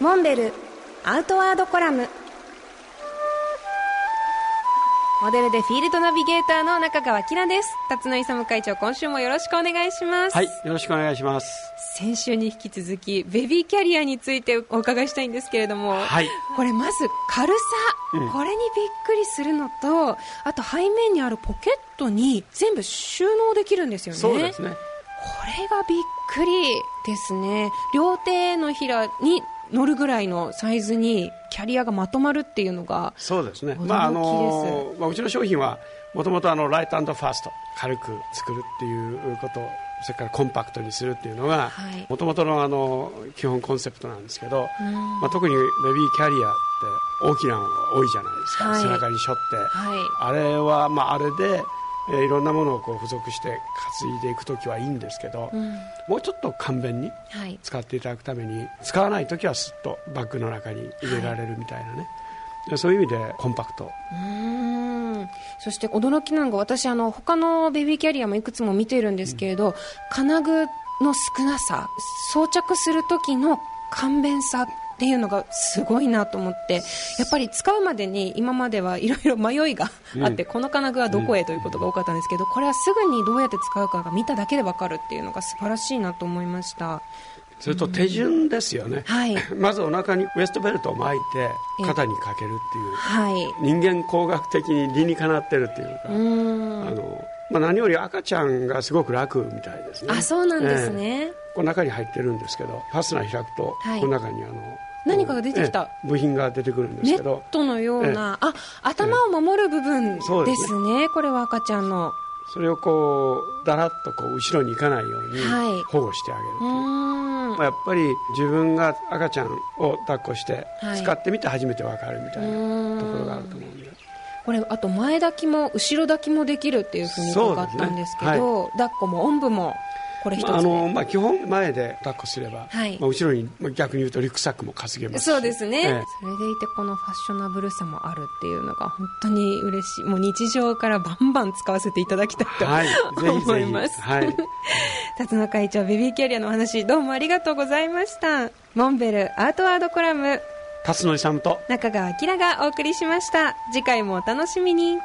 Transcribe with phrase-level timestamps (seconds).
[0.00, 0.52] モンベル
[1.04, 2.08] アウトワードコラム。
[5.22, 7.68] モデルでフィールドナビゲーターの中川きらです。
[7.88, 10.34] 辰野勇会長今週もよろしくお願いします。
[10.34, 11.46] はいよろしくお願いします。
[11.96, 16.98] 先週に引き続きベビーキャリアについてお伺いしたいんですけれども、はい、これまず
[17.28, 17.60] 軽さ、
[18.14, 18.66] うん、これにびっ
[19.06, 24.20] くりするのとあと背面にあるポケットに全部収納できるんですよね。
[24.20, 24.70] そうですね。
[24.70, 24.76] こ
[25.46, 25.98] れがびっ
[26.34, 26.66] くり
[27.06, 27.70] ですね。
[27.94, 29.40] 両手のひらに
[29.72, 35.78] 乗るぐらいのサイズにキャリアがまとまるっていうのがそうですね、まああのまあ、うちの商品は
[36.14, 39.60] もともとライトファースト軽く作るっていうこと
[40.04, 41.72] それからコンパクトにするっていうのが
[42.08, 44.68] もともとのあの基本コンセプトなんですけど、
[45.20, 51.64] まあ、特にベビーキャリアって大きなのが多いじゃないですか、はい、背中に背負って、はい、あれは、まあ、あれで
[52.10, 53.60] えー、いろんなものをこう付属して
[54.02, 55.72] 担いでいく時はいいんですけど、うん、
[56.08, 57.10] もうちょっと簡便に
[57.62, 62.08] 使っていただくために、はい、使わない時はすっとバッグの中に入れられるみたいなね、
[62.68, 63.90] はい、そういう意味でコンパクト。
[64.12, 65.28] うん。
[65.58, 69.74] そして驚きなのが私あの他のベビーキャリアもいくつも見ているんですけれど、うん、
[70.10, 70.66] 金具
[71.00, 71.88] の少なさ
[72.32, 73.58] 装着する時の
[73.90, 74.66] 簡便さ
[75.04, 76.74] っていうのがすごいなと思って
[77.18, 79.90] やっぱり使うまでに今まではいろいろ迷いが
[80.22, 87.02] あって、うん、この金具はどこへということが多かったんですけどこれはすぐにどうやって使うかが見ただけで分かるっていうのが素晴らしいなと思いました。
[87.60, 91.50] それと手順ですよね、うんはい、 まずお腹にウエストベルトを巻いて
[91.86, 100.12] 肩にかけるっていう、はい、人間工学的に理にかなってるっていうかあのまあ、何より赤ちゃんがすごく楽みたいですね。
[100.12, 104.54] あそうなんですね、えーこの中に入ってるんですけどファスナー開くと、はい、この中にあの
[105.06, 107.36] 何かが出てきた、部品が出てくるんですけど。
[107.36, 110.22] ネットのような、あ頭を守る部分で
[110.56, 111.08] すね。
[111.08, 112.12] これは赤ちゃんの。
[112.52, 118.02] それをこうだらっとこう後ろに行かないように保護してあげるという、はい、やっぱり
[118.38, 120.66] 自分が赤ちゃんを抱っこして
[120.96, 124.03] 使ってみて初めて分かるみたいなところがあると思うんで。
[124.44, 128.40] これあと前抱きも後ろ抱きもできるっていうふうに伺ったんですけど、ね。
[128.40, 129.74] はい、抱っこもおんぶも
[130.24, 140.04] これ一つあの、まあ、基本前で抱っこすれば、はい、まあ、後ろに逆に言うとリュックサックも担げますそうですね、ええ、それでいてこのファッショナブルさもあるっていうのが本当に嬉しい。
[140.04, 142.88] もう日常からバンバン使わせていただきたいと、はい、
[143.28, 144.00] 思います。
[144.00, 144.34] はい。
[145.18, 148.50] 辰野会長ベビーキャリアのお話どうもありがとうございました。
[148.74, 150.40] モンベルアートワードコラム
[150.84, 151.60] 辰野勇と。
[151.68, 153.56] 中川明がお送りしました。
[153.72, 154.98] 次回もお楽しみに。